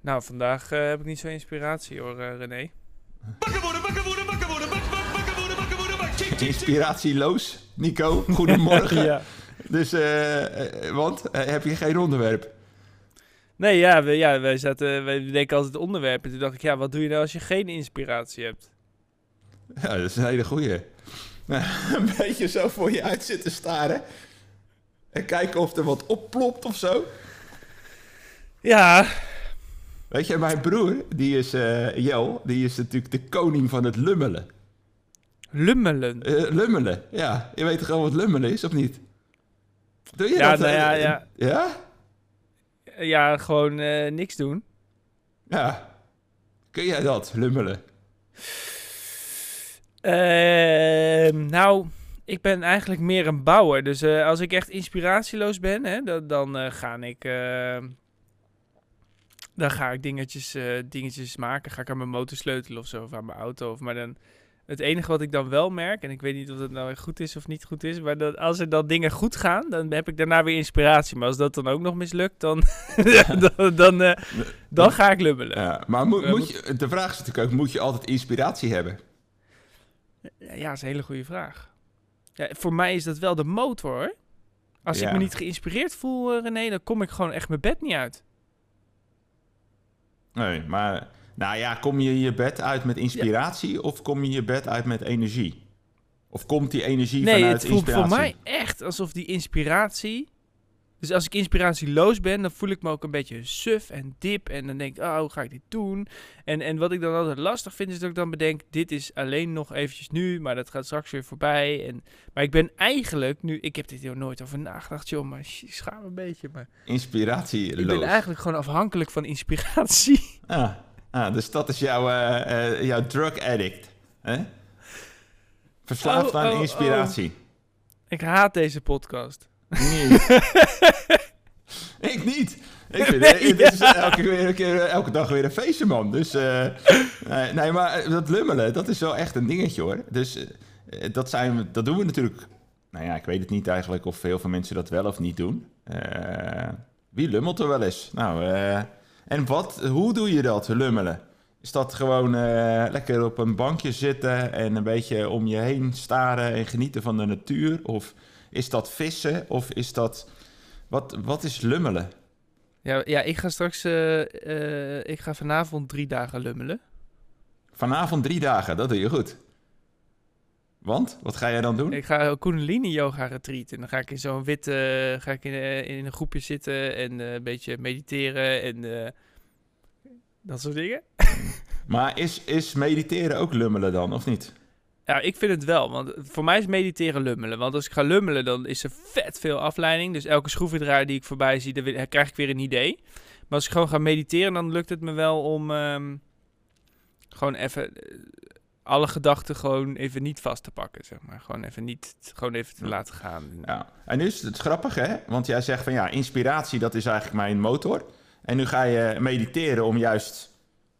[0.00, 2.70] Nou, vandaag eh, heb ik niet zo'n inspiratie hoor, eh, René.
[6.38, 8.24] Inspiratieloos, Nico.
[8.34, 9.04] Goedemorgen.
[9.04, 9.22] ja.
[9.68, 12.50] Dus, eh, want heb je geen onderwerp?
[13.56, 16.30] Nee, ja, we, ja wij, zaten, wij denken altijd onderwerpen.
[16.30, 18.70] Toen dacht ik, ja, wat doe je nou als je geen inspiratie hebt?
[19.82, 20.72] Ja, dat is een hele goeie.
[21.96, 24.02] een beetje zo voor je uit zitten staren.
[25.10, 27.04] En kijken of er wat opplopt of zo.
[28.60, 29.06] Ja,
[30.10, 33.96] Weet je, mijn broer, die is, eh Jel, die is natuurlijk de koning van het
[33.96, 34.46] lummelen.
[35.50, 36.22] lummelen.
[36.22, 37.50] Eh, lummelen, ja.
[37.54, 39.00] Je weet toch wel wat lummelen is, of niet?
[40.16, 40.58] Doe je Ja, dat?
[40.58, 41.26] nou ja, eh, ja.
[41.36, 41.76] Ja?
[42.98, 43.74] Ja, gewoon
[44.14, 44.62] niks doen.
[45.48, 45.88] Ja.
[46.70, 47.82] Kun jij dat, lummelen?
[50.00, 51.86] Ehm, nou,
[52.24, 53.82] ik ben eigenlijk meer een bouwer.
[53.82, 57.24] Dus als ik echt inspiratieloos ben, hè, dan, dan ga ik...
[59.60, 61.70] dan ga ik dingetjes, eh, dingetjes maken.
[61.70, 63.72] Ga ik aan mijn motor sleutelen of zo, of aan mijn auto.
[63.72, 64.16] Of, maar dan,
[64.66, 67.20] het enige wat ik dan wel merk, en ik weet niet of het nou goed
[67.20, 70.08] is of niet goed is, maar dat, als er dan dingen goed gaan, dan heb
[70.08, 71.16] ik daarna weer inspiratie.
[71.16, 72.62] Maar als dat dan ook nog mislukt, dan,
[73.56, 74.22] dan, dan, eh,
[74.68, 75.58] dan ga ik lummelen.
[75.58, 79.00] Ja, maar moet, moet je, de vraag is natuurlijk ook, moet je altijd inspiratie hebben?
[80.38, 81.70] Ja, dat is een hele goede vraag.
[82.34, 84.14] Ja, voor mij is dat wel de motor, hoor.
[84.82, 87.80] Als ik me niet geïnspireerd voel, eh, René, dan kom ik gewoon echt mijn bed
[87.80, 88.24] niet uit.
[90.48, 91.08] Nee, maar...
[91.34, 94.84] Nou ja, kom je je bed uit met inspiratie of kom je je bed uit
[94.84, 95.62] met energie?
[96.28, 98.08] Of komt die energie Nee, vanuit het voelt inspiratie?
[98.08, 100.28] voor mij echt alsof die inspiratie...
[101.00, 104.48] Dus als ik inspiratieloos ben, dan voel ik me ook een beetje suf en dip.
[104.48, 106.06] En dan denk ik, oh, hoe ga ik dit doen?
[106.44, 108.60] En, en wat ik dan altijd lastig vind, is dat ik dan bedenk...
[108.70, 111.86] dit is alleen nog eventjes nu, maar dat gaat straks weer voorbij.
[111.86, 113.58] En, maar ik ben eigenlijk nu...
[113.60, 116.48] Ik heb dit hier nooit over nagedacht, joh, maar ik schaam een beetje.
[116.52, 120.20] Maar Inspiratie ik ben eigenlijk gewoon afhankelijk van inspiratie.
[120.46, 120.72] Ah,
[121.10, 123.88] ah, dus dat is jouw, eh, eh, jouw drug addict.
[124.20, 124.44] Hè?
[125.84, 127.32] Verslaafd Oh, aan oh, inspiratie.
[128.08, 129.49] Ik haat deze podcast.
[129.70, 130.08] Nee.
[132.12, 132.58] ik niet.
[132.90, 136.10] Ik vind, Nee, het is elke, keer, elke dag weer een feestje, man.
[136.12, 136.66] Dus, eh,
[137.28, 140.04] nee, nee, maar eh, dat lummelen, dat is wel echt een dingetje, hoor.
[140.08, 140.46] Dus
[140.88, 142.46] eh, dat, zijn, dat doen we natuurlijk...
[142.90, 145.36] Nou ja, ik weet het niet eigenlijk of heel veel mensen dat wel of niet
[145.36, 145.66] doen.
[147.10, 148.10] Wie lummelt er wel eens?
[148.12, 148.44] Nou,
[149.26, 151.20] en wat, hoe doe je dat, lummelen?
[151.60, 152.30] Is dat gewoon
[152.90, 157.16] lekker op een bankje zitten en een beetje om je heen staren en genieten van
[157.16, 157.80] de natuur?
[157.82, 158.14] Of
[158.50, 159.44] is dat vissen?
[159.48, 160.30] Of is dat...
[160.88, 162.10] Wat, wat is lummelen?
[162.82, 163.84] Ja, ja ik ga straks...
[163.84, 166.80] eh, eh, ik ga vanavond drie dagen lummelen.
[167.72, 169.36] Vanavond drie dagen, dat doe je goed.
[170.80, 171.92] Want, wat ga jij dan doen?
[171.92, 173.72] Ik ga Kundalini yoga retreat.
[173.72, 175.16] En dan ga ik in zo'n witte...
[175.20, 179.04] Ga ik in, eh, in een groepje zitten en eh, een beetje mediteren en...
[179.04, 179.10] eh,
[180.40, 181.02] dat soort dingen.
[181.86, 184.52] Maar is, is mediteren ook lummelen dan, of niet?
[185.10, 185.90] Ja, ik vind het wel.
[185.90, 187.58] Want voor mij is mediteren lummelen.
[187.58, 190.12] Want als ik ga lummelen, dan is er vet veel afleiding.
[190.12, 192.98] Dus elke schroevendraaier die ik voorbij zie, dan weer- krijg ik weer een idee.
[193.48, 196.16] Maar als ik gewoon ga mediteren, dan lukt het me wel om ehm,
[197.28, 198.18] gewoon even eh,
[198.82, 201.40] alle gedachten gewoon even niet vast te pakken, zeg maar.
[201.40, 203.44] Gewoon even niet, gewoon even te laten gaan.
[203.64, 203.86] Ja.
[204.06, 205.16] En nu is het grappig, hè?
[205.26, 208.04] Want jij zegt van ja, inspiratie, dat is eigenlijk mijn motor.
[208.42, 210.50] En nu ga je mediteren om juist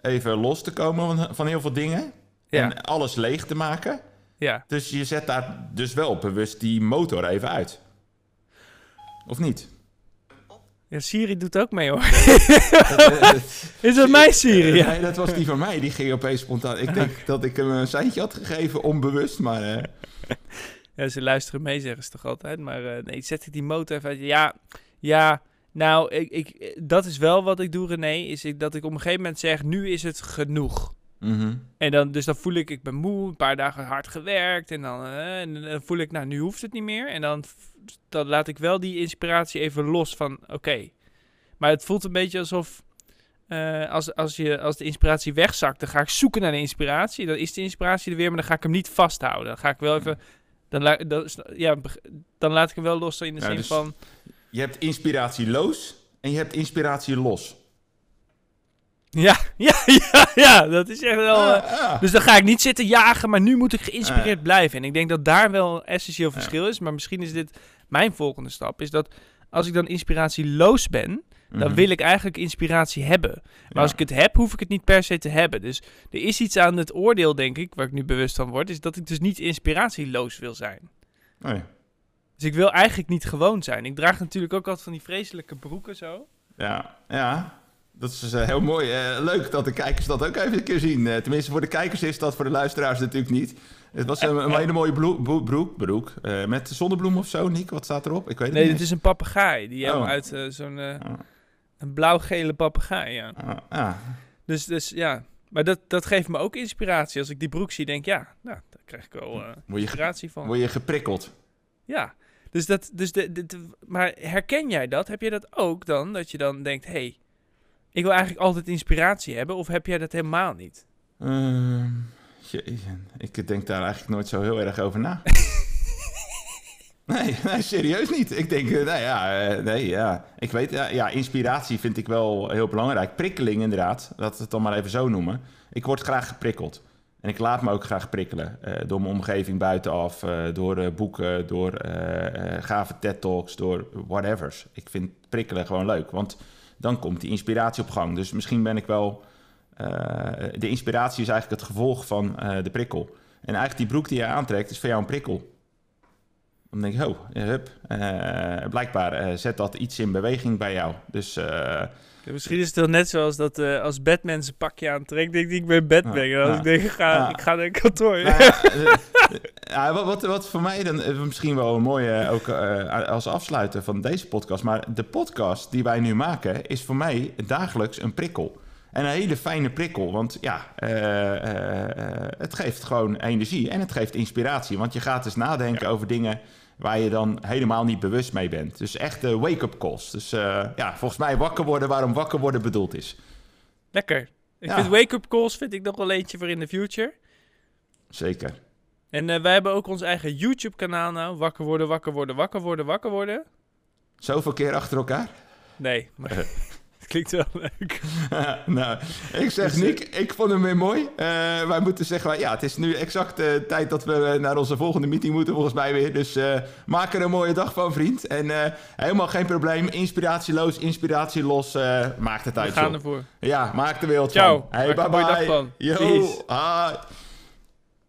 [0.00, 2.12] even los te komen van, van heel veel dingen.
[2.50, 4.00] Ja, En alles leeg te maken.
[4.38, 4.64] ja.
[4.66, 7.80] Dus je zet daar dus wel bewust die motor even uit.
[9.26, 9.68] Of niet?
[10.88, 12.02] ja, Siri doet ook mee, hoor.
[13.90, 14.74] Is dat mijn Siri?
[14.76, 14.86] Ja.
[14.90, 15.80] Nee, dat was die van mij.
[15.80, 16.78] Die ging opeens spontaan.
[16.78, 19.38] Ik denk dat ik hem een seintje had gegeven, onbewust.
[19.38, 19.82] Maar eh,
[20.96, 22.58] Ja, ze luisteren mee, zeggen ze toch altijd.
[22.58, 24.18] Maar eh, nee, zet ik die motor even uit.
[24.18, 24.54] Ja,
[24.98, 25.42] ja.
[25.72, 28.12] Nou, ik, ik, dat is wel wat ik doe, René.
[28.12, 30.92] Is ik, dat ik op een gegeven moment zeg, nu is het genoeg.
[31.20, 31.54] Mhm.
[31.78, 34.70] En dan, dus dan voel ik, ik ben moe, een paar dagen hard gewerkt.
[34.70, 37.08] En dan, eh, en dan voel ik, nou, nu hoeft het niet meer.
[37.08, 37.44] En dan,
[38.08, 40.88] dan laat ik wel die inspiratie even los van, oké.
[41.56, 42.82] Maar het voelt een beetje alsof,
[43.46, 47.26] eh, als, als, je, als de inspiratie wegzakt, dan ga ik zoeken naar de inspiratie.
[47.26, 49.46] Dan is de inspiratie er weer, maar dan ga ik hem niet vasthouden.
[49.46, 50.18] Dan ga ik wel even,
[50.68, 51.76] dan, la- dan, ja,
[52.38, 53.94] dan laat ik hem wel los in de Ja, zin dus- van,
[54.50, 57.56] Je hebt inspiratieloos en je hebt inspiratie los.
[59.10, 61.54] Ja, ja, ja, ja, dat is echt wel...
[61.54, 62.00] eh, Ah, ah.
[62.00, 64.78] Dus dan ga ik niet zitten jagen, maar nu moet ik geïnspireerd blijven.
[64.78, 66.80] En ik denk dat daar wel een essentieel verschil is.
[66.80, 67.58] Maar misschien is dit
[67.88, 68.80] mijn volgende stap.
[68.82, 69.14] Is dat
[69.50, 71.74] als ik dan inspiratieloos ben, dan Mhm.
[71.74, 73.40] wil ik eigenlijk inspiratie hebben.
[73.42, 73.80] Maar Ja.
[73.80, 75.60] als ik het heb, hoef ik het niet per se te hebben.
[75.60, 78.70] Dus er is iets aan het oordeel, denk ik, waar ik nu bewust van word.
[78.70, 80.88] Is dat ik dus niet inspiratieloos wil zijn.
[81.38, 81.62] Nee.
[82.36, 83.84] Dus ik wil eigenlijk niet gewoon zijn.
[83.84, 86.26] Ik draag natuurlijk ook altijd van die vreselijke broeken zo.
[86.56, 87.59] Ja, ja.
[88.00, 88.90] Dat is eh, heel mooi.
[88.90, 91.06] Eh, leuk dat de kijkers dat ook even een keer zien.
[91.06, 93.54] Eh, tenminste, voor de kijkers is dat, voor de luisteraars natuurlijk niet.
[93.92, 96.14] Het was een, een hele mooie broek, broek
[96.46, 97.70] met zonnebloem of zo, Nick.
[97.70, 98.30] Wat staat erop?
[98.30, 98.72] Ik weet het Nee, niet.
[98.72, 99.68] dit is een papegaai.
[99.68, 100.08] Die hebben Oh.
[100.08, 101.12] uit zo'n Ah,
[101.78, 103.32] een blauw-gele papegaai, ja.
[103.36, 103.92] ah, ah.
[104.44, 107.20] Dus, dus ja, maar dat, dat geeft me ook inspiratie.
[107.20, 109.34] Als ik die broek zie, denk ik, ja, nou, daar krijg ik wel
[109.66, 110.46] je, inspiratie van.
[110.46, 111.34] word je geprikkeld?
[111.84, 112.14] Ja,
[112.50, 115.08] dus dat, dus de, de, de- maar herken jij dat?
[115.08, 116.12] Heb jij dat ook dan?
[116.12, 117.16] Dat je dan denkt, hé, hey,
[117.92, 119.56] ik wil eigenlijk altijd inspiratie hebben.
[119.56, 120.86] Of heb jij dat helemaal niet?
[121.18, 121.90] Ehm,
[122.50, 125.22] jeetje, ik denk daar eigenlijk nooit zo heel erg over na.
[127.06, 128.38] nee, nee, serieus niet.
[128.38, 130.24] Ik denk, eh, nou ja, eh, nee, ja.
[130.38, 133.16] Ik weet, ja, ja, inspiratie vind ik wel heel belangrijk.
[133.16, 135.40] Prikkeling inderdaad, laten we het dan maar even zo noemen.
[135.72, 136.82] Ik word graag geprikkeld.
[137.20, 138.62] En ik laat me ook graag prikkelen.
[138.62, 141.72] eh, door mijn omgeving buitenaf, door boeken, door
[142.60, 144.66] gave TED-talks, door whatevers.
[144.72, 146.36] Ik vind prikkelen gewoon leuk, want
[146.80, 148.14] dan komt die inspiratie op gang.
[148.14, 149.24] Dus misschien ben ik wel...
[149.76, 149.86] eh,
[150.58, 153.10] de inspiratie is eigenlijk het gevolg van eh, de prikkel.
[153.40, 155.54] En eigenlijk die broek die je aantrekt is voor jou een prikkel.
[156.70, 157.70] Dan denk ik, oh, hup.
[157.88, 160.94] eh, blijkbaar zet dat iets in beweging bij jou.
[161.06, 161.34] Dus
[162.24, 165.52] Ja, misschien is het wel net zoals dat als Batman zijn pakje aantrekt, denk ik,
[165.52, 166.16] ik ben Batman.
[166.16, 168.16] En als ik denk, ik ga, ik ga naar een kantoor.
[169.70, 173.08] Ja, eh, wat, wat, wat voor mij dan eh, misschien wel een mooie, ook eh,
[173.08, 174.62] als afsluiter van deze podcast.
[174.64, 178.60] Maar de podcast die wij nu maken is voor mij dagelijks een prikkel.
[178.92, 180.90] En een hele fijne prikkel, want ja, eh,
[181.36, 181.84] eh,
[182.24, 184.78] eh, het geeft gewoon energie en het geeft inspiratie.
[184.78, 186.40] Want je gaat dus nadenken over dingen
[186.76, 188.78] waar je dan helemaal niet bewust mee bent.
[188.78, 190.10] Dus echt de wake-up calls.
[190.10, 193.16] Dus eh, ja, volgens mij wakker worden waarom wakker worden bedoeld is.
[193.90, 194.28] Lekker.
[194.58, 194.74] Ik Ja.
[194.74, 197.14] vind wake-up calls vind ik nog wel eentje voor in de future.
[198.08, 198.54] Zeker.
[199.10, 201.36] En eh, wij hebben ook ons eigen YouTube-kanaal nou.
[201.36, 203.42] Wakker worden, wakker worden, wakker worden, wakker worden.
[204.18, 205.28] Zoveel keer achter elkaar?
[205.76, 206.30] Nee, maar
[206.98, 208.00] het klinkt wel leuk.
[208.66, 208.98] nou,
[209.32, 211.08] ik zeg Dus, eh, Nick, ik vond hem weer mooi.
[211.16, 211.26] Eh,
[211.68, 215.06] wij moeten zeggen, ja, het is nu exact de tijd dat we naar onze volgende
[215.06, 216.12] meeting moeten, volgens mij weer.
[216.12, 216.38] Dus
[216.86, 218.26] maak er een mooie dag van, vriend.
[218.26, 221.74] En helemaal geen probleem, inspiratieloos, inspiratielos,
[222.18, 222.94] maakt het We uit, gaan joh.
[222.94, 223.24] ervoor.
[223.40, 224.58] Ja, maak de wereld Ciao.
[224.70, 224.78] van.
[224.80, 225.20] Hey, Maak bye bye.
[225.34, 225.70] dag van.
[225.78, 226.26] Yo.